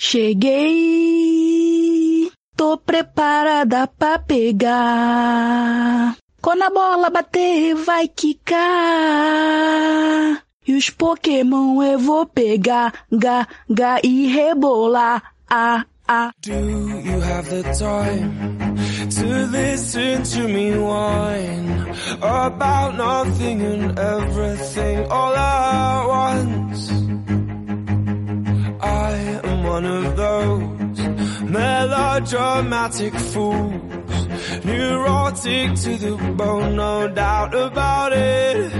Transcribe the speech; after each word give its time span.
Cheguei, 0.00 0.30
tô 2.56 2.78
preparada 2.78 3.88
pra 3.98 4.16
pegar. 4.16 6.16
Quando 6.40 6.62
a 6.62 6.70
bola 6.70 7.10
bater, 7.10 7.74
vai 7.74 8.06
quicar. 8.06 8.56
E 10.68 10.76
os 10.76 10.88
Pokémon 10.88 11.82
eu 11.82 11.98
vou 11.98 12.24
pegar, 12.26 12.94
ga, 13.10 13.48
ga 13.68 13.98
e 14.04 14.28
rebolar, 14.28 15.20
ah, 15.50 15.84
ah. 16.06 16.30
Do 16.46 16.52
you 16.52 17.18
have 17.20 17.50
the 17.50 17.64
time 17.76 18.54
to 19.10 19.26
listen 19.50 20.22
to 20.22 20.46
me 20.46 20.78
whine 20.78 21.88
about 22.22 22.94
nothing 22.96 23.62
and 23.62 23.98
everything 23.98 25.06
all 25.10 25.34
at 25.34 26.06
once? 26.06 26.92
One 29.68 29.86
of 29.86 30.16
those 30.16 31.02
melodramatic 31.42 33.14
fools, 33.14 34.26
neurotic 34.64 35.74
to 35.74 35.98
the 35.98 36.16
bone, 36.36 36.74
no 36.74 37.08
doubt 37.08 37.54
about 37.54 38.12
it. 38.14 38.72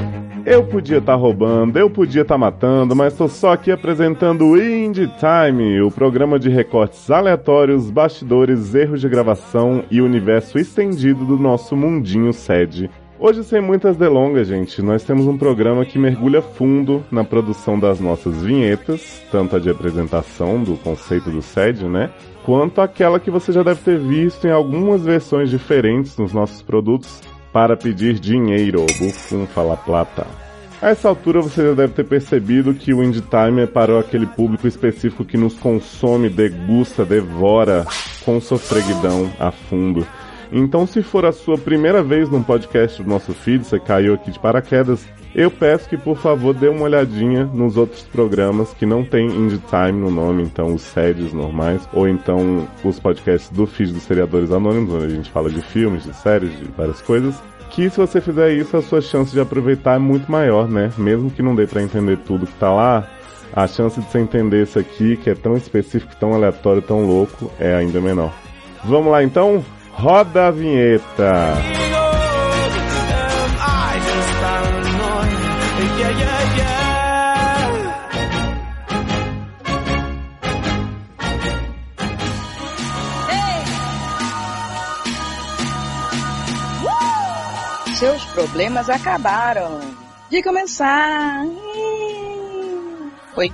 Eu 0.46 0.64
podia 0.64 0.96
estar 0.96 1.14
roubando, 1.14 1.78
eu 1.78 1.90
podia 1.90 2.22
estar 2.22 2.38
matando, 2.38 2.96
mas 2.96 3.12
tô 3.12 3.28
só 3.28 3.52
aqui 3.52 3.70
apresentando 3.70 4.46
o 4.46 4.56
Indie 4.56 5.12
Time, 5.18 5.82
o 5.82 5.90
programa 5.90 6.38
de 6.38 6.48
recortes 6.48 7.10
aleatórios, 7.10 7.90
bastidores, 7.90 8.74
erros 8.74 9.02
de 9.02 9.10
gravação 9.10 9.84
e 9.90 10.00
universo 10.00 10.58
estendido 10.58 11.26
do 11.26 11.36
nosso 11.36 11.76
mundinho 11.76 12.32
sede. 12.32 12.90
Hoje, 13.20 13.42
sem 13.42 13.60
muitas 13.60 13.96
delongas, 13.96 14.46
gente, 14.46 14.80
nós 14.80 15.02
temos 15.02 15.26
um 15.26 15.36
programa 15.36 15.84
que 15.84 15.98
mergulha 15.98 16.40
fundo 16.40 17.04
na 17.10 17.24
produção 17.24 17.76
das 17.76 17.98
nossas 17.98 18.44
vinhetas, 18.44 19.20
tanto 19.32 19.56
a 19.56 19.58
de 19.58 19.68
apresentação 19.68 20.62
do 20.62 20.76
conceito 20.76 21.28
do 21.28 21.42
SED, 21.42 21.88
né? 21.88 22.12
Quanto 22.44 22.80
aquela 22.80 23.18
que 23.18 23.28
você 23.28 23.50
já 23.50 23.64
deve 23.64 23.80
ter 23.80 23.98
visto 23.98 24.46
em 24.46 24.52
algumas 24.52 25.02
versões 25.02 25.50
diferentes 25.50 26.16
nos 26.16 26.32
nossos 26.32 26.62
produtos 26.62 27.20
para 27.52 27.76
pedir 27.76 28.20
dinheiro, 28.20 28.86
bufum 29.00 29.46
fala 29.46 29.76
plata. 29.76 30.24
A 30.80 30.90
essa 30.90 31.08
altura 31.08 31.40
você 31.40 31.66
já 31.70 31.74
deve 31.74 31.94
ter 31.94 32.04
percebido 32.04 32.72
que 32.72 32.94
o 32.94 33.02
Indie 33.02 33.20
Time 33.22 33.62
é 33.62 33.66
para 33.66 33.98
aquele 33.98 34.26
público 34.26 34.68
específico 34.68 35.24
que 35.24 35.36
nos 35.36 35.54
consome, 35.54 36.28
degusta, 36.28 37.04
devora 37.04 37.84
com 38.24 38.40
sofreguidão 38.40 39.28
a 39.40 39.50
fundo. 39.50 40.06
Então, 40.50 40.86
se 40.86 41.02
for 41.02 41.24
a 41.24 41.32
sua 41.32 41.58
primeira 41.58 42.02
vez 42.02 42.30
num 42.30 42.42
podcast 42.42 43.02
do 43.02 43.08
nosso 43.08 43.32
feed, 43.32 43.64
você 43.64 43.78
caiu 43.78 44.14
aqui 44.14 44.30
de 44.30 44.38
paraquedas, 44.38 45.06
eu 45.34 45.50
peço 45.50 45.88
que 45.88 45.96
por 45.96 46.16
favor 46.16 46.54
dê 46.54 46.68
uma 46.68 46.82
olhadinha 46.82 47.44
nos 47.44 47.76
outros 47.76 48.02
programas 48.02 48.72
que 48.72 48.86
não 48.86 49.04
tem 49.04 49.26
Indie 49.26 49.62
Time 49.68 50.00
no 50.00 50.10
nome, 50.10 50.42
então 50.42 50.74
os 50.74 50.82
sedes 50.82 51.32
normais, 51.32 51.86
ou 51.92 52.08
então 52.08 52.66
os 52.82 52.98
podcasts 52.98 53.50
do 53.50 53.66
feed 53.66 53.92
dos 53.92 54.04
seriadores 54.04 54.50
anônimos, 54.50 54.94
onde 54.94 55.04
a 55.04 55.10
gente 55.10 55.30
fala 55.30 55.50
de 55.50 55.60
filmes, 55.60 56.04
de 56.04 56.14
séries, 56.14 56.50
de 56.58 56.64
várias 56.76 57.02
coisas. 57.02 57.34
Que 57.70 57.90
se 57.90 57.98
você 57.98 58.20
fizer 58.20 58.52
isso, 58.52 58.76
a 58.76 58.82
sua 58.82 59.02
chance 59.02 59.30
de 59.30 59.40
aproveitar 59.40 59.96
é 59.96 59.98
muito 59.98 60.32
maior, 60.32 60.66
né? 60.66 60.90
Mesmo 60.96 61.30
que 61.30 61.42
não 61.42 61.54
dê 61.54 61.66
para 61.66 61.82
entender 61.82 62.16
tudo 62.26 62.46
que 62.46 62.54
tá 62.54 62.72
lá, 62.72 63.06
a 63.52 63.66
chance 63.66 64.00
de 64.00 64.10
você 64.10 64.18
entender 64.18 64.62
isso 64.62 64.78
aqui, 64.78 65.16
que 65.18 65.28
é 65.28 65.34
tão 65.34 65.56
específico, 65.56 66.16
tão 66.18 66.32
aleatório, 66.32 66.80
tão 66.80 67.06
louco, 67.06 67.50
é 67.60 67.74
ainda 67.74 68.00
menor. 68.00 68.32
Vamos 68.84 69.12
lá 69.12 69.22
então? 69.22 69.62
Roda 70.00 70.46
a 70.46 70.50
vinheta! 70.52 71.54
Seus 87.96 88.24
problemas 88.26 88.88
acabaram. 88.88 89.80
De 90.30 90.40
começar. 90.44 91.44
Oi. 93.36 93.52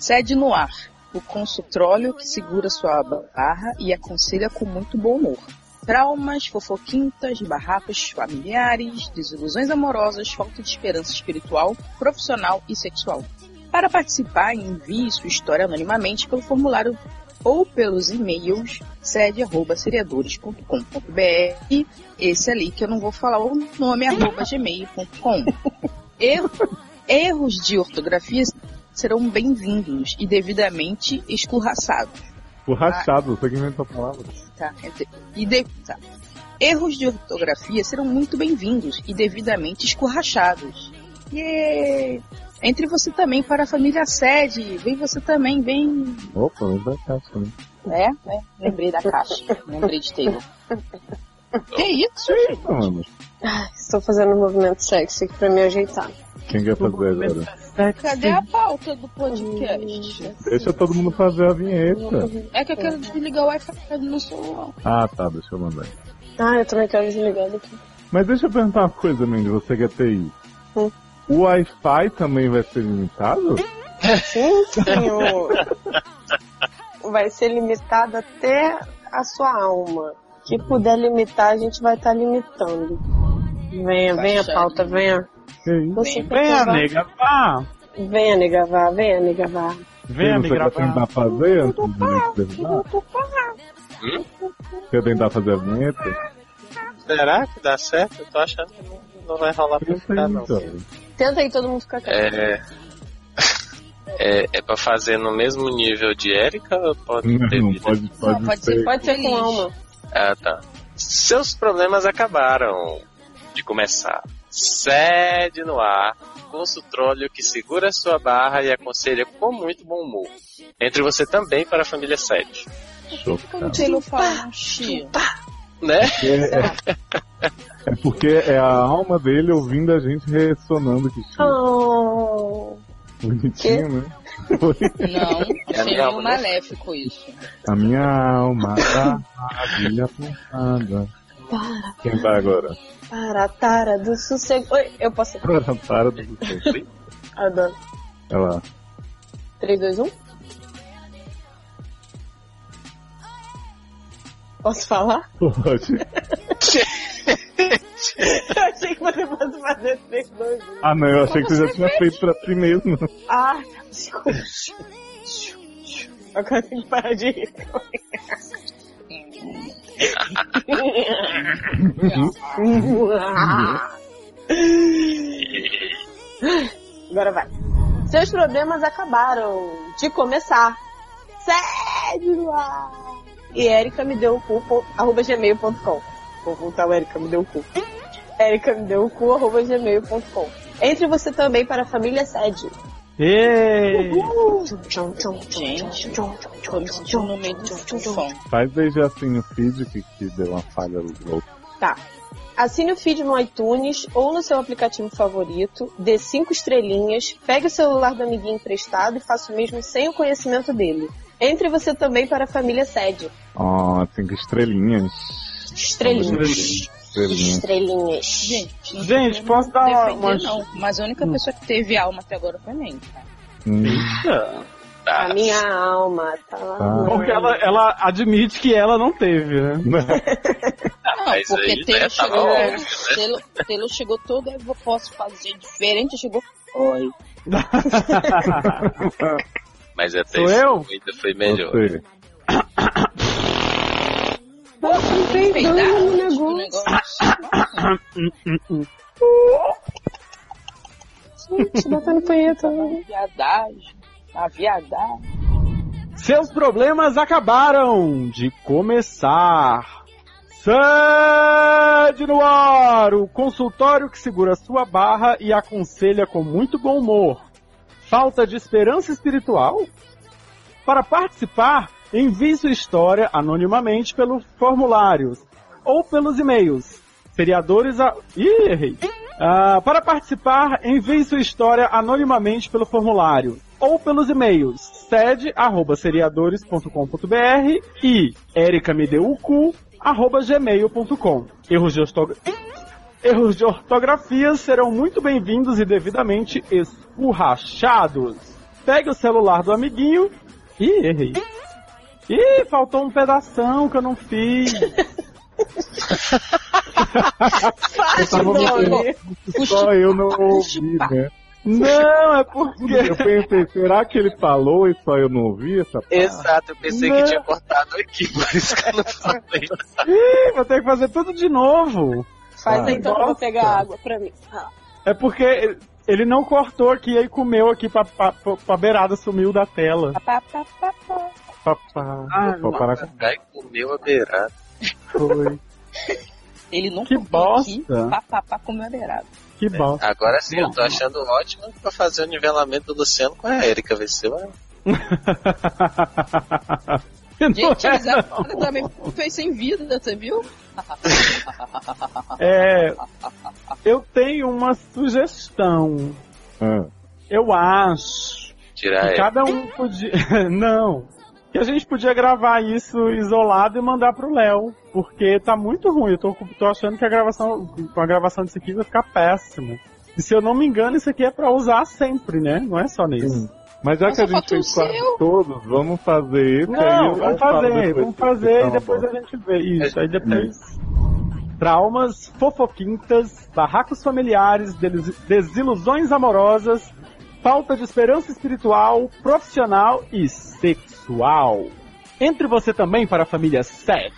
Sede 0.00 0.34
no 0.34 0.52
ar. 0.52 0.72
O 1.14 1.20
consultório 1.20 2.12
que 2.14 2.26
segura 2.26 2.68
sua 2.68 3.00
barra 3.04 3.72
e 3.78 3.92
aconselha 3.92 4.50
com 4.50 4.64
muito 4.64 4.98
bom 4.98 5.14
humor. 5.14 5.59
Traumas, 5.84 6.46
fofoquintas, 6.46 7.40
barracos 7.40 8.10
familiares, 8.10 9.08
desilusões 9.10 9.70
amorosas, 9.70 10.32
falta 10.32 10.62
de 10.62 10.68
esperança 10.68 11.12
espiritual, 11.12 11.76
profissional 11.98 12.62
e 12.68 12.76
sexual. 12.76 13.24
Para 13.70 13.88
participar, 13.88 14.54
envie 14.54 15.10
sua 15.10 15.28
história 15.28 15.64
anonimamente 15.64 16.28
pelo 16.28 16.42
formulário 16.42 16.98
ou 17.42 17.64
pelos 17.64 18.10
e-mails 18.10 18.80
sede@seriadores.com.br 19.00 21.64
e 21.70 21.86
esse 22.18 22.50
ali 22.50 22.70
que 22.70 22.84
eu 22.84 22.88
não 22.88 23.00
vou 23.00 23.12
falar 23.12 23.38
o 23.38 23.54
nome 23.78 24.06
arroba 24.06 24.44
gmail.com. 24.44 25.46
Erro, 26.20 26.50
erros 27.08 27.54
de 27.54 27.78
ortografia 27.78 28.42
serão 28.92 29.30
bem-vindos 29.30 30.14
e 30.18 30.26
devidamente 30.26 31.24
escorraçados. 31.26 32.29
Escorraçado, 32.70 33.36
você 33.36 33.50
que 33.50 33.56
inventou 33.56 33.86
a 33.88 33.94
palavra. 33.94 34.24
Tá, 34.56 34.72
e 35.34 35.44
de, 35.44 35.64
tá. 35.84 35.96
Erros 36.60 36.96
de 36.96 37.08
ortografia 37.08 37.82
serão 37.82 38.04
muito 38.04 38.36
bem-vindos 38.36 39.02
e 39.08 39.12
devidamente 39.12 39.86
escorrachados. 39.86 40.92
Yeah! 41.32 42.22
Entre 42.62 42.86
você 42.86 43.10
também 43.10 43.42
para 43.42 43.64
a 43.64 43.66
família 43.66 44.06
sede. 44.06 44.78
Vem 44.78 44.94
você 44.94 45.20
também, 45.20 45.62
vem. 45.62 46.16
Opa, 46.34 46.64
lembra 46.64 46.94
da 46.94 47.02
caixa, 47.04 47.38
né? 47.38 47.50
É, 47.88 48.06
é, 48.06 48.40
lembrei 48.60 48.92
da 48.92 49.02
caixa. 49.02 49.44
lembrei 49.66 49.98
de 49.98 50.12
Taylor. 50.12 50.42
que 51.74 51.82
isso, 51.82 52.32
gente? 52.48 52.62
Mano, 52.70 53.02
Ai, 53.42 53.68
estou 53.74 54.00
fazendo 54.00 54.32
um 54.32 54.40
movimento 54.40 54.84
sexy 54.84 55.24
aqui 55.24 55.34
pra 55.34 55.48
me 55.48 55.62
ajeitar. 55.62 56.10
Quem 56.50 56.64
quer 56.64 56.76
fazer 56.76 57.24
agora? 57.24 57.92
Cadê 57.94 58.30
a 58.30 58.42
pauta 58.42 58.96
do 58.96 59.08
podcast? 59.08 60.34
Deixa 60.44 60.72
todo 60.72 60.94
mundo 60.94 61.10
fazer 61.12 61.48
a 61.48 61.52
vinheta. 61.52 62.30
É 62.52 62.64
que 62.64 62.72
eu 62.72 62.76
quero 62.76 62.98
desligar 62.98 63.44
o 63.44 63.46
Wi-Fi 63.46 63.98
no 63.98 64.20
celular. 64.20 64.70
Ah, 64.84 65.08
tá, 65.08 65.28
deixa 65.28 65.48
eu 65.52 65.58
mandar. 65.58 65.86
Ah, 66.38 66.58
eu 66.58 66.66
também 66.66 66.88
quero 66.88 67.06
desligar 67.06 67.48
daqui. 67.50 67.70
Mas 68.10 68.26
deixa 68.26 68.46
eu 68.46 68.50
perguntar 68.50 68.80
uma 68.80 68.88
coisa, 68.88 69.24
Mandy, 69.24 69.48
você 69.48 69.76
que 69.76 69.84
é 69.84 69.88
TI. 69.88 70.32
Hum. 70.76 70.90
O 71.28 71.42
Wi-Fi 71.42 72.10
também 72.16 72.48
vai 72.48 72.62
ser 72.64 72.80
limitado? 72.80 73.56
Sim, 74.24 74.64
senhor. 74.66 75.66
Vai 77.04 77.30
ser 77.30 77.48
limitado 77.48 78.16
até 78.16 78.78
a 79.12 79.22
sua 79.22 79.62
alma. 79.62 80.12
Que 80.44 80.58
puder 80.58 80.98
limitar, 80.98 81.52
a 81.52 81.56
gente 81.56 81.80
vai 81.80 81.94
estar 81.94 82.14
limitando. 82.14 82.98
Venha, 83.70 84.16
venha, 84.16 84.44
pauta, 84.44 84.84
venha. 84.84 85.28
Isso? 85.66 85.94
Você 85.94 86.22
Venha, 86.22 86.64
nega, 86.66 87.06
vá. 87.18 87.64
Venha, 87.96 88.36
nega, 88.36 88.64
vá, 88.66 88.90
venha, 88.90 89.20
nega, 89.20 89.46
vá. 89.48 89.76
Venha 90.04 90.38
me 90.38 90.48
você 90.48 90.54
quer 90.54 90.70
gravar. 90.70 90.86
tentar 90.86 91.06
fazer 91.06 91.60
antes 91.60 91.84
de 91.84 92.34
terminar? 92.34 92.82
Quer 94.90 95.02
tentar 95.02 95.30
fazer 95.30 95.52
a 95.52 95.56
vinheta? 95.56 96.32
Será 97.06 97.46
que 97.46 97.60
dá 97.60 97.78
certo? 97.78 98.20
Eu 98.20 98.26
tô 98.26 98.38
achando 98.38 98.72
que 98.72 98.82
não, 98.88 99.00
não 99.28 99.36
vai 99.36 99.52
rolar 99.52 99.78
pra 99.78 99.94
ficar, 99.96 100.28
não. 100.28 100.42
então. 100.42 100.62
Tenta 101.16 101.40
aí 101.40 101.50
todo 101.50 101.68
mundo 101.68 101.80
ficar 101.82 102.00
quieto. 102.00 102.34
É... 102.34 102.62
é. 104.18 104.46
É 104.52 104.62
pra 104.62 104.76
fazer 104.76 105.16
no 105.18 105.36
mesmo 105.36 105.68
nível 105.76 106.14
de 106.14 106.30
Erika 106.32 106.76
ou 106.76 106.94
pode 106.94 107.38
ter 107.48 107.60
Não, 107.60 107.70
vida? 107.70 107.82
pode, 107.82 108.08
pode, 108.18 108.32
Não, 108.40 108.44
pode 108.46 108.64
ser. 108.64 108.84
Pode 108.84 109.04
ser 109.04 109.16
com 109.22 109.36
alma. 109.36 109.70
Ah, 110.12 110.34
tá. 110.34 110.60
Seus 110.96 111.54
problemas 111.54 112.04
acabaram 112.04 113.00
de 113.54 113.62
começar. 113.62 114.22
Sede 114.50 115.62
no 115.62 115.78
ar, 115.78 116.16
consultório 116.50 117.30
que 117.30 117.42
segura 117.42 117.92
sua 117.92 118.18
barra 118.18 118.62
e 118.62 118.72
aconselha 118.72 119.24
com 119.24 119.52
muito 119.52 119.84
bom 119.84 120.02
humor. 120.02 120.26
Entre 120.80 121.02
você 121.02 121.24
também 121.24 121.64
para 121.64 121.82
a 121.82 121.84
família 121.84 122.16
Sede. 122.16 122.66
Um 123.54 124.52
chia. 124.52 125.08
Né? 125.80 126.00
É, 126.22 126.90
é 127.86 127.96
porque 128.02 128.28
é 128.28 128.58
a 128.58 128.70
alma 128.70 129.18
dele 129.18 129.50
ouvindo 129.52 129.92
a 129.92 129.98
gente 129.98 130.30
ressonando 130.30 131.10
que 131.10 131.22
chique. 131.22 131.42
Oh. 131.42 132.76
Bonitinho, 133.22 133.88
né? 133.88 134.12
Oi. 134.60 134.76
Não, 135.10 135.40
É 135.68 135.84
seria 135.84 136.06
alma, 136.06 136.18
um 136.18 136.22
né? 136.22 136.30
maléfico 136.30 136.94
isso. 136.94 137.26
A 137.68 137.76
minha 137.76 138.02
alma 138.02 138.74
tá 138.74 139.20
maravilha 139.36 140.04
apontada. 140.04 141.08
Para, 141.50 141.94
Quem 142.02 142.16
vai 142.22 142.38
agora? 142.38 142.68
para, 143.08 143.48
tara 143.48 143.98
do 143.98 144.16
sossego. 144.16 144.66
Oi, 144.74 144.92
eu 145.00 145.10
posso. 145.10 145.38
Para, 145.40 145.60
para 145.60 146.10
do 146.10 146.22
sucesso. 146.24 146.86
Adoro. 147.36 147.74
Olha 148.30 148.38
lá. 148.38 148.62
3, 149.58 149.80
2, 149.80 149.98
1. 149.98 150.10
Posso 154.62 154.86
falar? 154.88 155.30
Pode. 155.38 155.86
Eu 158.16 158.62
achei 158.62 158.94
que 158.94 159.00
você 159.00 159.26
fosse 159.26 159.60
fazer 159.60 159.98
3, 160.08 160.30
2, 160.30 160.62
1. 160.62 160.64
Ah, 160.82 160.94
não, 160.94 161.08
eu 161.08 161.24
achei 161.24 161.42
que 161.42 161.48
você 161.48 161.66
já 161.66 161.72
tinha 161.72 161.88
feito 161.98 162.18
pra 162.18 162.32
si 162.34 162.54
mesmo. 162.54 162.96
Ah, 163.28 163.62
desculpa. 163.90 164.30
Eu 166.34 166.44
consigo 166.44 166.86
parar 166.86 167.14
de 167.14 167.30
rir. 167.30 167.52
Agora 177.10 177.32
vai. 177.32 177.48
Seus 178.06 178.30
problemas 178.30 178.82
acabaram 178.82 179.70
de 179.98 180.08
começar. 180.10 180.76
Sério? 181.40 182.50
E 183.54 183.66
Erika 183.66 184.04
me 184.04 184.16
deu 184.16 184.36
o 184.36 184.40
cu, 184.40 184.84
arroba 184.96 185.22
gmail.com. 185.22 186.00
Vou 186.44 186.54
voltar 186.54 186.88
o 186.88 186.94
Erika 186.94 187.18
me 187.18 187.28
deu 187.28 187.40
o 187.40 187.44
cu. 187.44 187.62
Erika 188.38 188.72
me 188.74 188.86
deu 188.86 189.04
o 189.04 189.10
cu, 189.10 189.34
arroba 189.34 189.62
gmail.com. 189.62 190.48
Entre 190.80 191.06
você 191.06 191.30
também 191.30 191.66
para 191.66 191.82
a 191.82 191.86
família 191.86 192.24
sede. 192.24 192.70
Faz 198.48 198.72
desde 198.72 199.02
assim 199.02 199.26
no 199.26 199.42
feed 199.42 199.84
que, 199.84 200.02
que 200.18 200.24
deu 200.36 200.52
uma 200.52 200.62
falha 200.62 201.00
louca. 201.26 201.46
Tá. 201.78 201.96
Assine 202.56 202.92
o 202.92 202.96
feed 202.96 203.22
no 203.22 203.38
iTunes 203.38 204.06
ou 204.14 204.32
no 204.32 204.42
seu 204.42 204.58
aplicativo 204.58 205.10
favorito, 205.10 205.92
dê 205.98 206.16
cinco 206.16 206.52
estrelinhas, 206.52 207.36
pegue 207.46 207.66
o 207.66 207.70
celular 207.70 208.14
do 208.14 208.22
amiguinho 208.22 208.56
emprestado 208.56 209.18
e 209.18 209.20
faça 209.20 209.52
o 209.52 209.56
mesmo 209.56 209.82
sem 209.82 210.08
o 210.08 210.14
conhecimento 210.14 210.72
dele. 210.72 211.06
Entre 211.38 211.68
você 211.68 211.94
também 211.94 212.26
para 212.26 212.44
a 212.44 212.46
família 212.46 212.86
sede. 212.86 213.30
Ó, 213.54 214.06
cinco 214.14 214.32
estrelinhas. 214.32 215.12
Estrelinhas. 215.74 216.88
Estrelinhas. 217.10 217.48
Estrelinhas. 217.56 218.26
Gente, 218.26 219.02
Gente, 219.04 219.42
posso 219.42 219.70
dar 219.72 219.84
defender, 219.84 220.12
uma- 220.12 220.34
não. 220.36 220.64
Mas 220.76 221.00
a 221.00 221.04
única 221.04 221.26
pessoa 221.26 221.52
que 221.54 221.66
teve 221.66 221.96
alma 221.96 222.20
até 222.20 222.36
agora 222.36 222.58
foi 222.64 222.72
nem. 222.74 222.98
Tá? 222.98 223.22
Hum, 223.66 223.82
Tá. 224.24 224.64
A 225.06 225.32
minha 225.34 225.58
alma 225.72 226.34
tá 226.48 226.58
lá. 226.58 227.04
Porque 227.08 227.30
ela, 227.30 227.56
ela 227.56 227.96
admite 228.00 228.60
que 228.60 228.74
ela 228.74 228.98
não 228.98 229.10
teve, 229.12 229.60
né? 229.60 229.80
Não, 229.84 229.90
mas 231.26 231.48
porque 231.48 231.70
aí, 231.70 231.84
Telo 231.84 231.98
né, 232.00 232.08
tava 232.08 232.10
chegou, 232.10 232.46
óbvio, 232.46 232.70
né? 232.78 233.14
Telo, 233.14 233.40
Telo 233.66 233.88
chegou 233.88 234.18
todo, 234.26 234.50
eu 234.50 234.76
posso 234.84 235.12
fazer 235.14 235.56
diferente, 235.58 236.16
chegou, 236.18 236.42
oi. 236.76 237.10
Mas 239.96 240.14
até 240.14 240.38
Sou 240.38 240.44
isso 240.44 240.54
eu? 240.54 240.86
ainda 240.90 241.12
foi 241.20 241.34
melhor. 241.34 241.72
Você. 241.72 242.02
Poxa, 244.80 244.98
peidando 245.32 245.76
no 245.76 246.16
gente, 246.16 246.40
o 246.40 246.56
negócio. 246.56 247.26
negócio. 248.06 248.88
Gente, 251.50 251.88
batendo 251.88 252.22
punheta. 252.22 252.68
Viadagem, 253.06 253.96
a 254.34 254.48
viadagem. 254.48 255.40
Seus 256.16 256.50
problemas 256.52 257.18
acabaram 257.18 258.30
de 258.30 258.50
começar. 258.64 260.00
Sede 260.62 262.26
no 262.26 262.42
ar, 262.42 263.14
o 263.14 263.26
consultório 263.26 264.10
que 264.10 264.18
segura 264.18 264.54
sua 264.54 264.84
barra 264.84 265.36
e 265.40 265.52
aconselha 265.52 266.26
com 266.26 266.42
muito 266.42 266.78
bom 266.78 266.98
humor. 266.98 267.42
Falta 268.02 268.46
de 268.46 268.56
esperança 268.56 269.12
espiritual? 269.12 269.78
Para 270.84 271.02
participar, 271.02 271.88
envie 272.12 272.56
sua 272.56 272.70
história 272.70 273.28
anonimamente 273.32 274.14
pelos 274.14 274.44
formulários 274.58 275.38
ou 275.84 276.02
pelos 276.04 276.38
e-mails. 276.38 277.00
Seriadores 277.34 277.98
a... 278.00 278.14
Ih, 278.36 278.68
errei. 278.70 278.96
Ah, 279.38 279.80
para 279.80 280.02
participar, 280.02 280.80
envie 280.84 281.24
sua 281.24 281.40
história 281.40 281.88
anonimamente 281.90 282.68
pelo 282.68 282.84
formulário 282.84 283.58
ou 283.78 283.98
pelos 283.98 284.28
e-mails 284.28 284.82
sede@seriadores.com.br 285.08 287.80
e 288.02 288.34
ericamedeucu@gmail.com. 288.54 291.46
Erros 291.70 291.94
de 291.94 292.00
ortogra- 292.00 292.36
Erros 293.22 293.54
de 293.56 293.64
ortografia 293.64 294.54
serão 294.56 294.90
muito 294.90 295.20
bem-vindos 295.20 295.78
e 295.78 295.84
devidamente 295.84 296.64
escurrachados. 296.70 298.36
Pegue 298.84 299.10
o 299.10 299.14
celular 299.14 299.62
do 299.62 299.72
amiguinho. 299.72 300.30
Ih, 300.78 301.06
errei. 301.06 301.32
Ih, 302.30 302.64
faltou 302.70 303.04
um 303.04 303.10
pedação 303.10 303.88
que 303.88 303.96
eu 303.96 304.02
não 304.02 304.14
fiz. 304.14 304.72
Fácil, 307.96 308.44
nome. 308.44 309.16
Só 309.66 309.92
eu 309.92 310.14
não 310.14 310.28
ouvi, 310.28 310.80
né? 311.10 311.28
Não, 311.64 312.36
é 312.36 312.44
porque. 312.44 312.94
Eu 312.94 313.16
pensei, 313.16 313.66
será 313.72 314.04
que 314.04 314.16
ele 314.16 314.34
falou 314.36 314.88
e 314.88 314.94
só 315.04 315.18
eu 315.18 315.28
não 315.28 315.42
ouvi 315.42 315.80
essa 315.80 316.00
parte? 316.00 316.14
Exato, 316.14 316.72
eu 316.72 316.76
pensei 316.76 317.10
Não. 317.10 317.16
que 317.16 317.24
tinha 317.24 317.40
cortado 317.42 317.96
aqui, 317.96 318.28
por 318.32 318.56
isso 318.56 318.76
que 318.76 318.88
eu 318.88 318.92
não 318.94 319.04
falei. 319.04 319.68
Ih, 320.06 320.52
vou 320.54 320.64
ter 320.64 320.78
que 320.80 320.86
fazer 320.86 321.08
tudo 321.08 321.34
de 321.34 321.48
novo. 321.48 322.24
Faz 322.62 322.86
Ah, 322.86 322.92
então 322.92 323.18
eu 323.18 323.26
vou 323.26 323.34
pegar 323.34 323.80
água 323.80 323.98
pra 324.02 324.18
mim. 324.18 324.32
Ah. 324.52 324.68
É 325.04 325.12
porque 325.14 325.76
ele 326.06 326.24
não 326.24 326.44
cortou 326.44 326.90
aqui 326.90 327.18
e 327.18 327.28
comeu 327.28 327.68
aqui 327.70 327.88
pra, 327.88 328.04
pra, 328.04 328.32
pra, 328.32 328.56
pra 328.56 328.76
beirada, 328.76 329.16
sumiu 329.16 329.52
da 329.52 329.66
tela. 329.66 330.12
Pá, 330.24 330.40
pá, 330.52 330.64
pá, 330.80 330.92
pá. 331.64 331.74
Pá, 331.74 331.76
pá. 331.92 332.26
Ah, 332.32 332.56
parar 332.78 332.96
com 332.96 333.06
Vai 333.18 333.36
comeu 333.52 333.92
a 333.94 333.98
beirada. 333.98 334.52
Foi. 335.08 335.58
Ele 336.72 336.88
não 336.90 337.04
Que 337.04 337.14
aqui, 337.14 337.28
bosta. 337.28 338.08
pá, 338.08 338.22
pá, 338.28 338.42
pá, 338.42 338.58
comeu 338.60 338.86
a 338.86 338.90
beirada. 338.90 339.26
Que 339.58 339.68
bosta. 339.68 340.06
Agora 340.06 340.40
sim, 340.40 340.58
eu 340.60 340.70
tô 340.70 340.80
achando 340.82 341.18
ótimo 341.18 341.72
pra 341.82 341.90
fazer 341.90 342.22
o 342.22 342.26
nivelamento 342.26 342.94
do 342.94 343.00
Luciano 343.00 343.34
com 343.36 343.46
a 343.46 343.66
Erika, 343.66 343.94
ver 343.96 344.08
se 344.08 344.28
vai. 344.28 344.48
Gente, 347.40 347.86
é, 347.86 348.22
também 348.58 348.86
fez 349.14 349.34
sem 349.34 349.52
vida, 349.52 349.98
você 349.98 350.14
viu? 350.14 350.42
É, 352.38 352.94
eu 353.84 354.04
tenho 354.14 354.48
uma 354.48 354.72
sugestão. 354.74 356.14
Ah, 356.60 356.86
Eu 357.28 357.52
acho 357.52 358.54
Tirar 358.74 359.10
que 359.10 359.16
cada 359.16 359.42
um 359.44 359.66
podia. 359.68 360.10
Não. 360.48 361.06
Que 361.52 361.58
a 361.58 361.64
gente 361.64 361.84
podia 361.86 362.14
gravar 362.14 362.60
isso 362.60 363.10
isolado 363.10 363.78
e 363.78 363.82
mandar 363.82 364.12
pro 364.12 364.32
Léo. 364.32 364.72
Porque 364.92 365.40
tá 365.40 365.56
muito 365.56 365.90
ruim. 365.90 366.12
Eu 366.12 366.18
tô, 366.18 366.36
tô 366.58 366.66
achando 366.66 366.96
que 366.96 367.04
a 367.04 367.08
gravação. 367.08 367.66
Com 367.92 368.00
a 368.00 368.06
gravação 368.06 368.44
disso 368.44 368.58
aqui 368.58 368.72
vai 368.72 368.84
ficar 368.84 369.02
péssimo. 369.02 369.78
E 370.16 370.22
se 370.22 370.34
eu 370.34 370.40
não 370.40 370.54
me 370.54 370.66
engano, 370.66 370.96
isso 370.96 371.10
aqui 371.10 371.24
é 371.24 371.30
pra 371.30 371.50
usar 371.50 371.84
sempre, 371.86 372.40
né? 372.40 372.60
Não 372.60 372.78
é 372.78 372.86
só 372.86 373.06
nisso. 373.06 373.50
Mas 373.82 373.98
já 373.98 374.08
Mas 374.08 374.16
que 374.16 374.22
a 374.22 374.26
gente 374.26 374.48
fez 374.48 374.74
quase 374.74 374.92
seu. 374.92 375.16
todos, 375.18 375.64
vamos 375.64 376.00
fazer 376.02 376.60
aí. 376.60 376.66
Não, 376.66 377.14
vamos 377.14 377.38
fazer, 377.40 377.94
vamos 377.94 378.16
fazer 378.16 378.66
e 378.66 378.70
depois 378.70 379.04
a 379.04 379.08
gente 379.08 379.36
vê 379.38 379.58
isso. 379.58 379.98
Aí 379.98 380.08
depois. 380.08 380.78
Traumas, 381.58 382.28
fofoquintas, 382.38 383.50
barracos 383.54 384.02
familiares, 384.02 384.74
desilusões 385.26 386.10
amorosas, 386.10 386.92
falta 387.42 387.76
de 387.76 387.84
esperança 387.84 388.30
espiritual, 388.30 389.10
profissional 389.22 390.02
e 390.12 390.26
sexual. 391.10 391.66
Entre 392.20 392.46
você 392.46 392.72
também 392.72 393.04
para 393.06 393.24
a 393.24 393.26
família 393.26 393.62
7. 393.62 394.14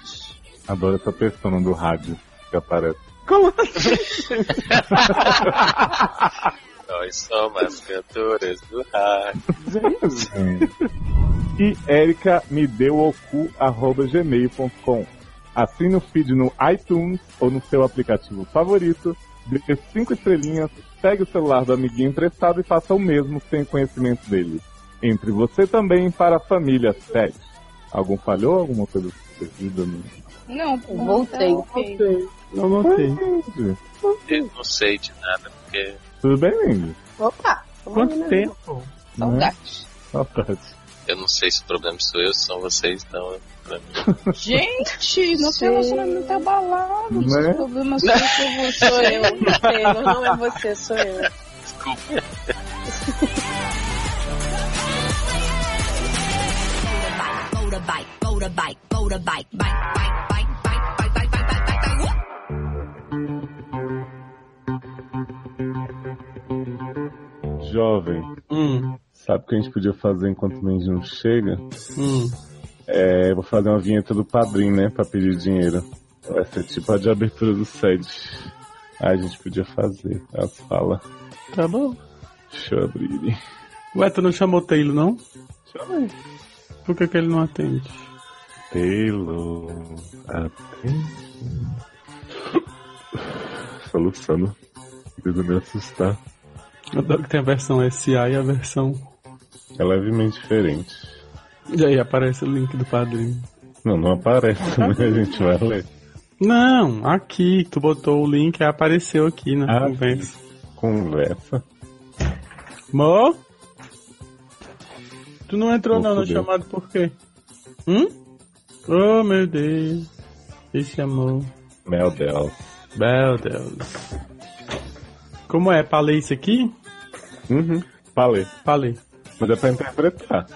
Adoro 0.69 0.95
essa 0.97 1.13
persona 1.13 1.61
do 1.61 1.73
rádio 1.73 2.17
que 2.51 2.57
aparece. 2.57 2.99
Como 3.27 3.53
assim? 3.57 3.97
Nós 6.89 7.17
somos 7.17 7.63
as 7.63 7.81
cantoras 7.81 8.61
do 8.63 8.85
rádio. 8.93 9.43
e 11.59 11.75
Erika 11.91 12.43
me 12.51 12.67
deu 12.67 12.99
o 12.99 13.15
cu, 13.31 13.49
arroba 13.59 14.07
gmail.com. 14.07 15.07
Assine 15.55 15.97
o 15.97 16.01
feed 16.01 16.35
no 16.35 16.53
iTunes 16.73 17.21
ou 17.39 17.51
no 17.51 17.63
seu 17.63 17.83
aplicativo 17.83 18.45
favorito, 18.47 19.17
dê 19.47 19.61
cinco 19.93 20.13
estrelinhas, 20.13 20.71
pegue 21.01 21.23
o 21.23 21.27
celular 21.27 21.65
do 21.65 21.73
amiguinho 21.73 22.11
emprestado 22.11 22.61
e 22.61 22.65
faça 22.65 22.95
o 22.95 22.99
mesmo 22.99 23.41
sem 23.49 23.65
conhecimento 23.65 24.29
dele. 24.29 24.61
Entre 25.03 25.31
você 25.31 25.67
também 25.67 26.11
para 26.11 26.37
a 26.37 26.41
família 26.41 26.95
7. 27.13 27.35
Algum 27.91 28.17
falhou? 28.17 28.61
Alguma 28.61 28.87
coisa 28.87 29.11
perdida? 29.39 29.85
Não, 30.49 30.77
Voltei. 30.79 31.55
Não 32.53 32.69
notei. 32.69 33.17
Eu 34.29 34.51
não 34.55 34.65
sei 34.65 34.99
de 34.99 35.13
nada, 35.21 35.51
porque 35.63 35.95
Tudo 36.21 36.39
bem, 36.39 36.53
Lindy? 36.67 36.97
Opa! 37.19 37.65
Quanto 37.85 38.15
Vamos 38.15 38.29
tempo? 38.29 38.83
Saudade. 39.19 39.87
Saudade. 40.11 40.59
eu 41.09 41.17
não 41.17 41.29
sei 41.29 41.51
se 41.51 41.63
o 41.63 41.65
problema 41.65 41.99
sou 41.99 42.21
eu, 42.21 42.33
se 42.33 42.47
são 42.47 42.61
vocês, 42.61 43.05
então 43.09 43.37
pra 43.65 43.79
mim. 43.79 44.33
Gente, 44.35 45.37
nosso 45.43 45.59
Sim. 45.59 45.65
relacionamento 45.67 46.27
tá 46.27 46.37
abalado. 46.37 47.21
Né? 47.21 47.51
Os 47.51 47.57
problemas 47.57 48.03
são 48.03 48.15
com 48.15 48.63
você. 48.63 48.89
Sou 48.89 49.03
eu, 49.03 49.61
Taylor, 49.61 50.03
não 50.03 50.27
é 50.27 50.37
você, 50.37 50.75
sou 50.75 50.97
eu. 50.97 51.31
Desculpa. 51.63 52.22
Motorbike, 58.43 58.79
motorbike, 58.93 59.47
bike, 59.53 59.77
bike, 59.95 60.17
bike, 60.29 60.49
bike, 60.65 60.83
bike, 60.99 61.13
bike, 61.15 61.31
bike, 61.31 61.47
bike, 61.47 61.67
bike, 61.67 61.87
bike. 61.99 63.33
Jovem, 67.73 68.23
Hum. 68.51 68.97
Sabe 69.13 69.45
o 69.45 69.47
que 69.47 69.55
a 69.55 69.61
gente 69.61 69.73
podia 69.73 69.95
fazer 69.95 70.29
enquanto 70.29 70.59
o 70.59 70.65
Mendy 70.65 70.91
não 70.91 71.03
chega? 71.03 71.57
Hum. 71.97 72.29
É, 72.87 73.33
vou 73.33 73.43
fazer 73.45 73.69
uma 73.69 73.79
vinheta 73.79 74.13
do 74.13 74.25
padrinho, 74.25 74.75
né? 74.75 74.91
Pra 74.91 75.05
pedir 75.05 75.37
dinheiro. 75.37 75.83
Vai 76.29 76.45
ser 76.45 76.65
tipo 76.65 76.93
a 76.93 76.99
de 76.99 77.09
abertura 77.09 77.55
do 77.55 77.65
sede. 77.65 78.09
Aí 79.01 79.15
a 79.15 79.17
gente 79.17 79.39
podia 79.39 79.65
fazer. 79.65 80.21
Elas 80.35 80.59
falam. 80.63 81.01
Tá 81.55 81.69
bom. 81.69 81.95
Deixa 82.51 82.75
eu 82.75 82.85
abrir. 82.85 83.39
Ué, 83.95 84.11
tu 84.11 84.21
não 84.21 84.33
chamou 84.33 84.61
o 84.61 84.67
Taylor, 84.67 84.95
não? 84.95 85.17
Chamei. 85.73 86.09
Por 86.85 86.97
que, 86.97 87.07
que 87.07 87.17
ele 87.17 87.29
não 87.29 87.41
atende? 87.43 87.83
Taylor. 88.73 89.71
Atende. 90.29 91.05
Soluçando. 93.91 94.55
Tentando 95.17 95.45
me 95.45 95.57
assustar. 95.59 96.19
Eu 96.93 97.01
adoro 97.01 97.23
que 97.23 97.29
tem 97.29 97.41
a 97.41 97.45
versão 97.45 97.91
SA 97.91 98.29
e 98.29 98.37
a 98.37 98.43
versão. 98.43 98.95
É 99.79 99.85
levemente 99.85 100.41
diferente. 100.41 100.95
E 101.75 101.85
aí 101.85 101.99
aparece 101.99 102.45
o 102.45 102.49
link 102.51 102.77
do 102.77 102.85
padrinho. 102.85 103.41
Não, 103.85 103.97
não 103.97 104.13
aparece, 104.13 104.63
mas 104.79 105.01
a 105.01 105.11
gente 105.11 105.39
vai 105.43 105.59
ler. 105.59 105.85
Não, 106.41 107.07
aqui, 107.07 107.67
tu 107.71 107.81
botou 107.81 108.23
o 108.25 108.31
link 108.31 108.59
e 108.61 108.65
apareceu 108.65 109.27
aqui 109.27 109.55
na 109.57 109.65
Ah, 109.67 109.81
conversa. 109.89 110.39
Conversa. 110.77 111.65
Mo? 112.93 113.35
Tu 115.49 115.57
não 115.57 115.75
entrou 115.75 116.01
Vou 116.01 116.11
não 116.15 116.21
na 116.21 116.27
chamada 116.27 116.65
por 116.65 116.89
quê? 116.89 117.11
Hum? 117.87 118.07
Oh 118.89 119.23
meu 119.23 119.47
Deus. 119.47 120.07
Esse 120.75 121.01
amor. 121.01 121.45
Meu 121.87 122.11
Deus. 122.11 122.53
Meu 122.97 123.37
Deus. 123.39 124.23
Como 125.49 125.71
é? 125.71 125.85
Falei 125.85 126.19
isso 126.19 126.33
aqui? 126.33 126.73
Uhum. 127.51 127.83
Falei. 128.15 128.47
Falei. 128.65 128.99
Mas 129.39 129.51
é 129.51 129.57
pra 129.57 129.71
interpretar. 129.71 130.47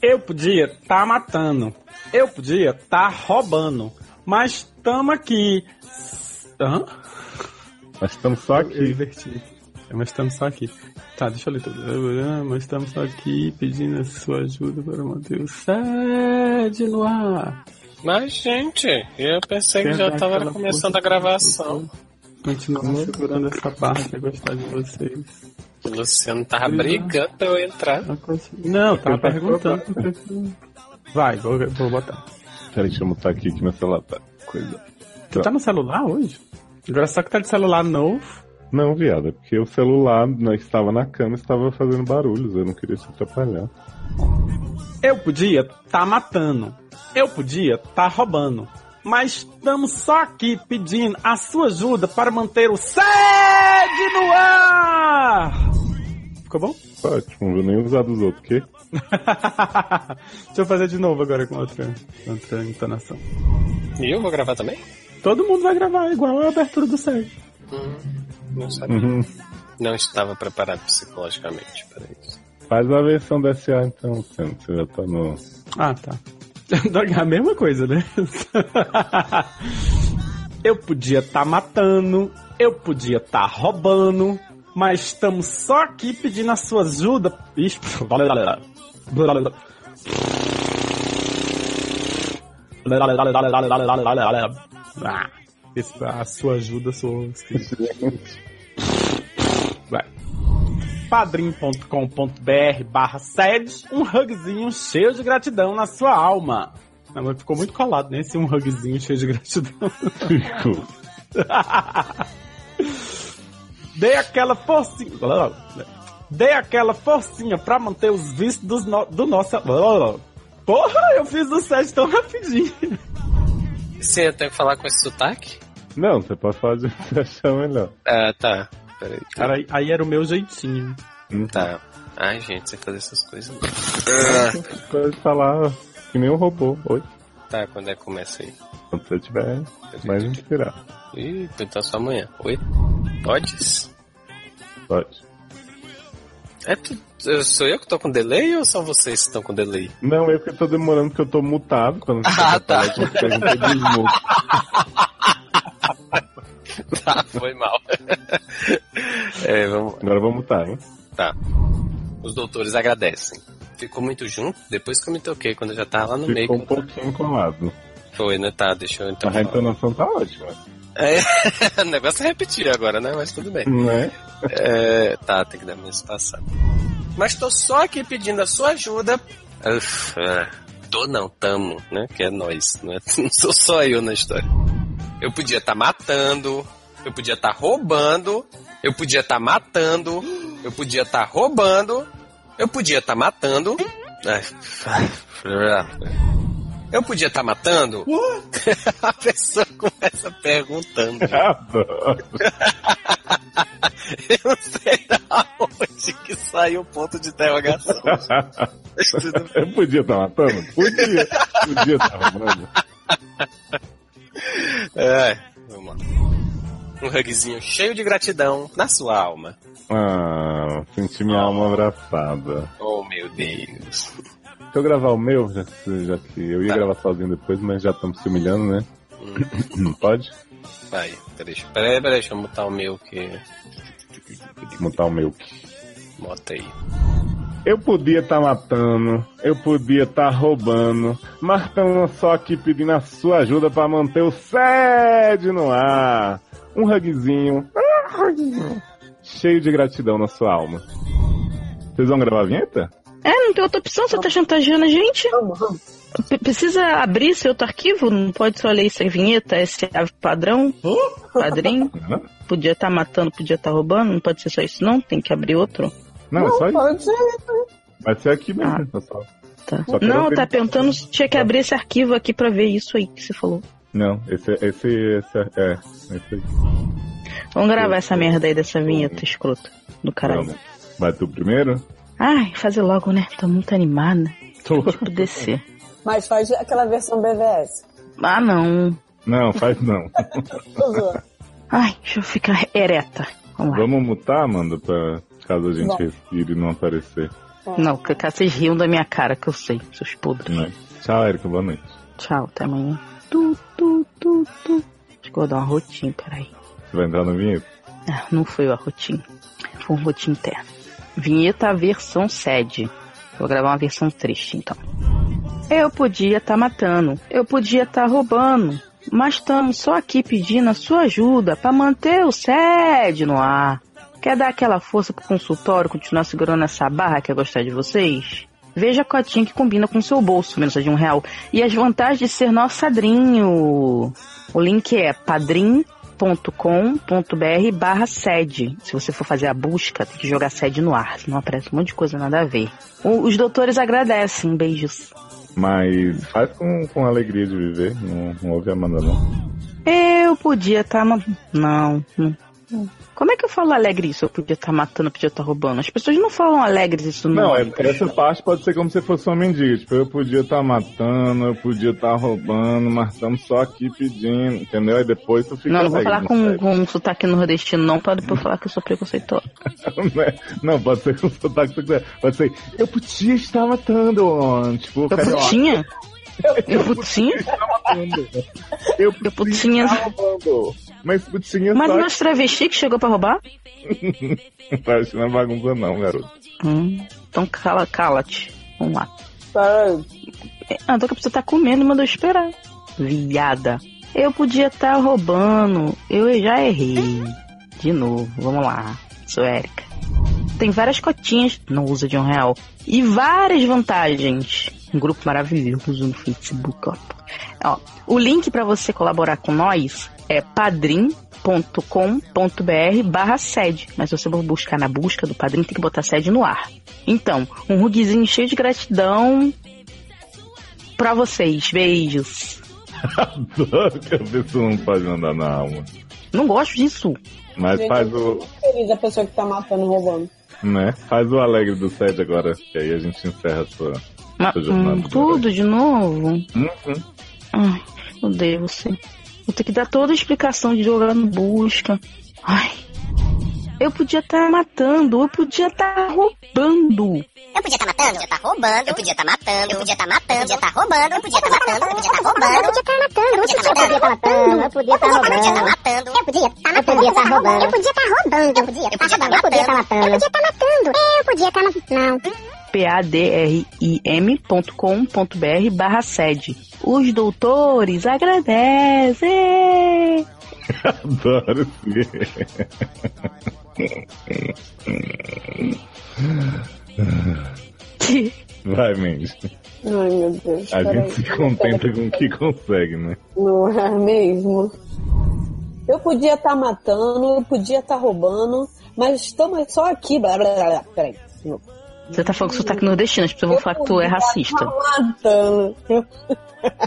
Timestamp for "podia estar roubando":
82.72-84.38, 187.12-188.44, 190.72-192.06, 239.54-241.16, 263.30-264.12, 317.44-318.78, 355.12-355.80, 361.54-362.90, 394.32-395.96, 445.28-447.24, 448.18-448.88, 450.42-451.14, 451.94-452.64, 456.92-457.62, 457.70-458.58, 487.42-488.68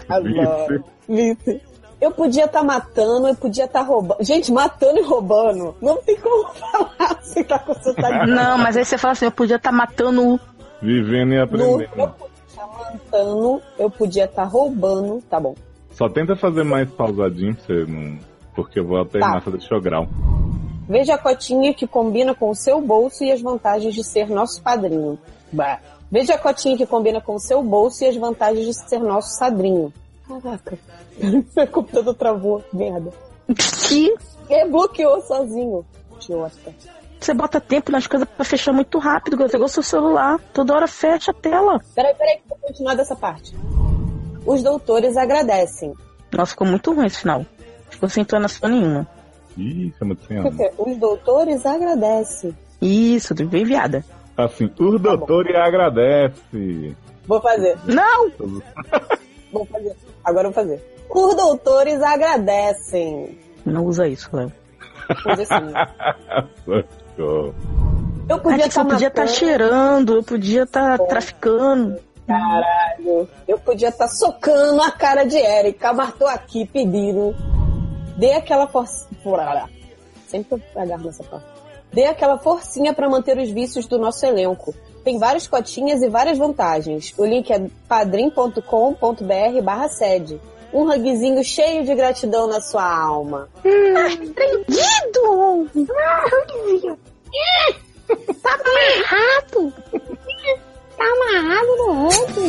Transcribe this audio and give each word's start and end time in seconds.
Adoro. 0.09 0.83
Vice. 1.07 1.61
Eu 2.01 2.11
podia 2.11 2.45
estar 2.45 2.61
matando, 2.63 3.27
eu 3.27 3.35
podia 3.35 3.65
estar 3.65 3.81
roubando. 3.81 4.23
Gente, 4.23 4.51
matando 4.51 4.99
e 4.99 5.03
roubando. 5.03 5.75
Não 5.81 5.97
tem 5.97 6.15
como 6.19 6.49
falar 6.53 7.19
se 7.23 7.43
tá 7.43 7.57
com 7.59 7.73
sotaque. 7.73 8.29
Não, 8.29 8.57
mas 8.57 8.75
aí 8.77 8.85
você 8.85 8.97
fala 8.97 9.13
assim, 9.13 9.25
eu 9.25 9.31
podia 9.31 9.55
estar 9.55 9.71
matando 9.71 10.33
o... 10.35 10.39
Vivendo 10.81 11.31
e 11.31 11.35
No, 11.35 11.35
eu 11.35 11.43
aprendendo. 11.43 11.89
podia 11.89 12.27
estar 12.47 12.67
matando, 12.67 13.61
eu 13.79 13.89
podia 13.89 14.25
estar 14.25 14.43
roubando. 14.43 15.21
Tá 15.29 15.39
bom. 15.39 15.55
Só 15.91 16.09
tenta 16.09 16.35
fazer 16.35 16.63
mais 16.63 16.89
pausadinho 16.91 17.55
pra 17.55 17.63
você 17.65 17.85
não. 17.87 18.19
Porque 18.53 18.79
eu 18.79 18.85
vou 18.85 18.97
alternar 18.97 19.35
Tá. 19.35 19.41
fazer 19.41 19.61
jogral. 19.61 20.07
Veja 20.87 21.15
a 21.15 21.17
cotinha 21.17 21.73
que 21.73 21.87
combina 21.87 22.35
com 22.35 22.49
o 22.49 22.55
seu 22.55 22.79
bolso 22.79 23.23
e 23.23 23.31
as 23.31 23.41
vantagens 23.41 23.93
de 23.93 24.03
ser 24.03 24.29
nosso 24.29 24.61
padrinho. 24.61 25.17
Bah. 25.51 25.79
Veja 26.11 26.35
a 26.35 26.37
cotinha 26.37 26.77
que 26.77 26.85
combina 26.85 27.19
com 27.19 27.35
o 27.35 27.39
seu 27.39 27.63
bolso 27.63 28.03
e 28.03 28.07
as 28.07 28.15
vantagens 28.15 28.65
de 28.65 28.73
ser 28.73 28.99
nosso 28.99 29.35
sadrinho. 29.37 29.91
Caraca. 30.27 30.77
Meu 31.55 31.67
computador 31.67 32.13
travou. 32.13 32.63
Merda. 32.71 33.11
Que? 33.87 34.15
É, 34.49 34.67
bloqueou 34.67 35.21
sozinho. 35.21 35.85
Idiota. 36.15 36.73
Você 37.19 37.33
bota 37.33 37.59
tempo 37.59 37.91
nas 37.91 38.05
coisas 38.05 38.27
pra 38.27 38.45
fechar 38.45 38.71
muito 38.71 38.99
rápido. 38.99 39.37
Pegou 39.49 39.67
seu 39.67 39.81
celular, 39.81 40.39
toda 40.53 40.75
hora 40.75 40.87
fecha 40.87 41.31
a 41.31 41.33
tela. 41.33 41.81
Peraí, 41.95 42.13
peraí, 42.13 42.39
vou 42.47 42.57
continuar 42.59 42.95
dessa 42.95 43.15
parte. 43.15 43.55
Os 44.45 44.61
doutores 44.61 45.17
agradecem. 45.17 45.93
Nossa, 46.31 46.51
ficou 46.51 46.67
muito 46.67 46.93
ruim 46.93 47.07
esse 47.07 47.19
final. 47.19 47.43
Ficou 47.89 48.07
sem 48.09 48.21
entonação 48.21 48.69
nenhuma. 48.69 49.07
Ih, 49.57 49.93
sem 49.99 50.15
Quer 50.41 50.49
dizer, 50.49 50.73
Os 50.77 50.97
doutores 50.97 51.65
agradecem. 51.65 52.55
Isso, 52.81 53.33
bem 53.33 53.63
viada. 53.63 54.03
Assim, 54.37 54.69
o 54.79 54.99
doutor 54.99 55.49
e 55.49 55.55
agradece. 55.55 56.95
Vou 57.25 57.41
fazer. 57.41 57.77
Não! 57.85 58.29
Vou 59.51 59.65
fazer. 59.65 59.95
Agora 60.23 60.47
eu 60.47 60.51
vou 60.51 60.63
fazer. 60.63 60.83
Os 61.09 61.35
doutores 61.35 62.01
agradecem. 62.01 63.37
Não 63.65 63.85
usa 63.85 64.05
isso, 64.07 64.29
Léo. 64.35 64.51
Dizer 65.29 65.43
assim. 65.43 65.73
Eu 68.27 68.35
Ah, 68.35 68.39
podia 68.39 68.57
tipo, 68.57 68.67
estar 68.67 68.81
eu 68.81 68.87
podia 68.87 69.07
estar 69.07 69.27
cheirando, 69.27 70.15
eu 70.15 70.23
podia 70.23 70.63
estar 70.63 70.97
traficando. 70.99 71.97
Caralho. 72.27 73.29
Eu 73.47 73.57
podia 73.59 73.89
estar 73.89 74.07
socando 74.09 74.81
a 74.81 74.91
cara 74.91 75.23
de 75.23 75.37
Erika, 75.37 75.93
mas 75.93 76.13
tô 76.15 76.27
aqui 76.27 76.65
pedindo. 76.65 77.33
Dê 78.17 78.33
aquela 78.33 78.67
força. 78.67 79.07
Sempre 80.27 80.61
eu 80.75 80.81
agarro 80.81 81.05
nessa 81.05 81.23
parte. 81.23 81.45
Dê 81.91 82.05
aquela 82.05 82.37
forcinha 82.37 82.93
pra 82.93 83.09
manter 83.09 83.37
os 83.37 83.49
vícios 83.49 83.87
do 83.87 83.97
nosso 83.97 84.25
elenco. 84.25 84.73
Tem 85.03 85.17
várias 85.19 85.47
cotinhas 85.47 86.01
e 86.01 86.09
várias 86.09 86.37
vantagens. 86.37 87.13
O 87.17 87.25
link 87.25 87.51
é 87.51 87.67
padrim.com.br 87.87 88.61
barra 89.63 89.87
sede. 89.87 90.39
Um 90.73 90.89
hugzinho 90.89 91.43
cheio 91.43 91.85
de 91.85 91.93
gratidão 91.95 92.47
na 92.47 92.59
sua 92.59 92.83
alma. 92.83 93.47
Prendido! 93.61 94.65
Tá 98.41 98.53
amarrado! 98.53 99.73
Tá 100.97 101.05
amarrado 101.05 101.77
no 101.77 102.05
outro. 102.05 102.43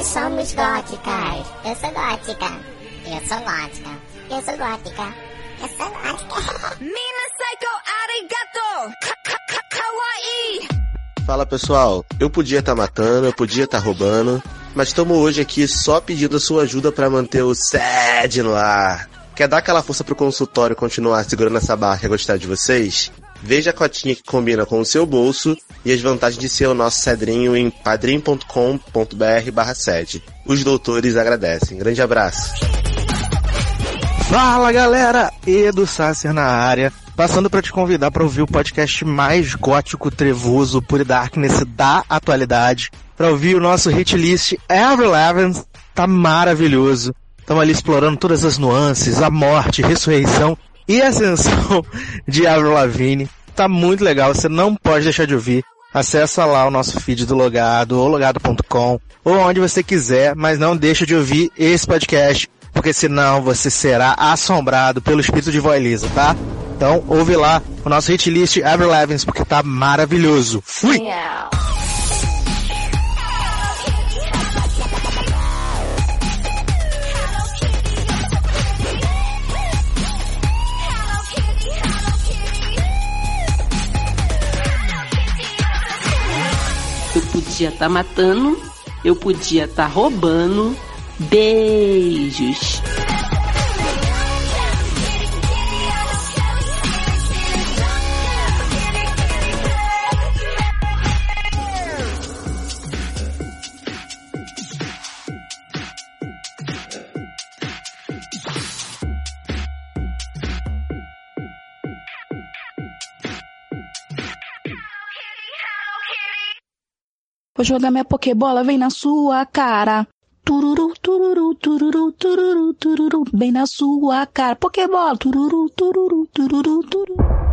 Nós 0.00 0.08
somos 0.08 0.54
góticas. 0.54 1.46
Eu 1.62 1.76
sou 1.76 1.90
gótica. 1.92 2.46
Eu 3.04 3.28
sou 3.28 3.38
gótica. 3.44 3.90
Eu 4.30 4.42
sou 4.42 4.56
gótica. 4.56 5.14
Eu 5.60 5.68
sou 5.68 5.90
gótica. 5.90 6.74
Mina 6.80 7.26
Psycho 7.36 7.70
Arigato 8.00 8.96
Ka- 9.02 9.16
ka- 9.26 9.38
ka- 9.46 9.62
Kawaii 9.68 10.68
Fala 11.26 11.44
pessoal, 11.44 12.02
eu 12.18 12.30
podia 12.30 12.60
estar 12.60 12.74
matando, 12.74 13.26
eu 13.26 13.32
podia 13.34 13.64
estar 13.64 13.76
roubando, 13.78 14.42
mas 14.74 14.88
estamos 14.88 15.18
hoje 15.18 15.42
aqui 15.42 15.68
só 15.68 16.00
pedindo 16.00 16.38
a 16.38 16.40
sua 16.40 16.62
ajuda 16.62 16.90
para 16.90 17.10
manter 17.10 17.42
o 17.42 17.54
SED 17.54 18.42
no 18.42 18.54
ar. 18.56 19.06
Quer 19.36 19.48
dar 19.48 19.58
aquela 19.58 19.82
força 19.82 20.02
pro 20.02 20.16
consultório 20.16 20.74
continuar 20.74 21.22
segurando 21.24 21.58
essa 21.58 21.76
barra 21.76 22.00
e 22.04 22.08
gostar 22.08 22.38
de 22.38 22.46
vocês? 22.46 23.12
Veja 23.42 23.70
a 23.70 23.72
cotinha 23.72 24.14
que 24.14 24.22
combina 24.22 24.66
com 24.66 24.80
o 24.80 24.84
seu 24.84 25.06
bolso 25.06 25.56
e 25.84 25.92
as 25.92 26.00
vantagens 26.00 26.40
de 26.40 26.48
ser 26.48 26.66
o 26.66 26.74
nosso 26.74 27.00
cedrinho 27.00 27.56
em 27.56 27.70
padrim.com.br 27.70 28.44
barra 29.52 29.74
sede. 29.74 30.22
Os 30.46 30.62
doutores 30.62 31.16
agradecem. 31.16 31.78
Grande 31.78 32.02
abraço. 32.02 32.52
Fala 34.28 34.70
galera, 34.70 35.32
Edu 35.44 35.86
Sasser 35.86 36.32
na 36.32 36.44
área, 36.44 36.92
passando 37.16 37.50
para 37.50 37.62
te 37.62 37.72
convidar 37.72 38.12
para 38.12 38.22
ouvir 38.22 38.42
o 38.42 38.46
podcast 38.46 39.04
mais 39.04 39.54
gótico, 39.56 40.10
trevoso, 40.10 40.84
e 40.92 41.04
darkness 41.04 41.64
da 41.66 42.04
atualidade, 42.08 42.92
para 43.16 43.30
ouvir 43.30 43.56
o 43.56 43.60
nosso 43.60 43.90
hit 43.90 44.16
list 44.16 44.54
Ever 44.68 45.06
Eleven, 45.06 45.52
tá 45.94 46.06
maravilhoso. 46.06 47.12
Estamos 47.38 47.62
ali 47.62 47.72
explorando 47.72 48.18
todas 48.18 48.44
as 48.44 48.56
nuances, 48.56 49.20
a 49.20 49.28
morte, 49.28 49.82
ressurreição 49.82 50.56
e 50.90 51.00
ascensão 51.00 51.84
de 52.26 52.46
Avril 52.48 52.72
Lavigne. 52.72 53.28
Tá 53.54 53.68
muito 53.68 54.02
legal, 54.02 54.34
você 54.34 54.48
não 54.48 54.74
pode 54.74 55.04
deixar 55.04 55.26
de 55.26 55.34
ouvir. 55.34 55.62
Acessa 55.94 56.44
lá 56.44 56.66
o 56.66 56.70
nosso 56.70 57.00
feed 57.00 57.26
do 57.26 57.36
Logado, 57.36 57.98
ou 57.98 58.08
logado.com, 58.08 59.00
ou 59.24 59.34
onde 59.38 59.60
você 59.60 59.82
quiser, 59.82 60.34
mas 60.34 60.58
não 60.58 60.76
deixa 60.76 61.06
de 61.06 61.14
ouvir 61.14 61.50
esse 61.56 61.86
podcast, 61.86 62.48
porque 62.72 62.92
senão 62.92 63.42
você 63.42 63.70
será 63.70 64.14
assombrado 64.18 65.00
pelo 65.00 65.20
espírito 65.20 65.52
de 65.52 65.60
Voilisa, 65.60 66.08
tá? 66.14 66.34
Então, 66.76 67.04
ouve 67.08 67.36
lá 67.36 67.62
o 67.84 67.88
nosso 67.88 68.10
hit 68.10 68.30
list 68.30 68.56
Ever 68.56 68.88
Levens, 68.88 69.24
porque 69.24 69.44
tá 69.44 69.62
maravilhoso. 69.62 70.62
Fui! 70.64 71.00
Eu 87.14 87.22
podia 87.22 87.68
estar 87.70 87.88
matando, 87.88 88.60
eu 89.04 89.16
podia 89.16 89.64
estar 89.64 89.86
roubando. 89.86 90.76
Beijos. 91.18 92.79
Vou 117.60 117.64
jogar 117.66 117.90
minha 117.90 118.06
pokebola, 118.06 118.64
vem 118.64 118.78
na 118.78 118.88
sua 118.88 119.44
cara. 119.44 120.06
Tururu, 120.42 120.94
tururu, 121.02 121.54
tururu, 121.56 122.10
tururu, 122.12 122.72
tururu, 122.72 123.24
bem 123.34 123.52
na 123.52 123.66
sua 123.66 124.24
cara. 124.24 124.56
Pokebola, 124.56 125.14
tururu, 125.18 125.68
tururu, 125.76 126.26
tururu, 126.32 126.82
tururu. 126.84 127.49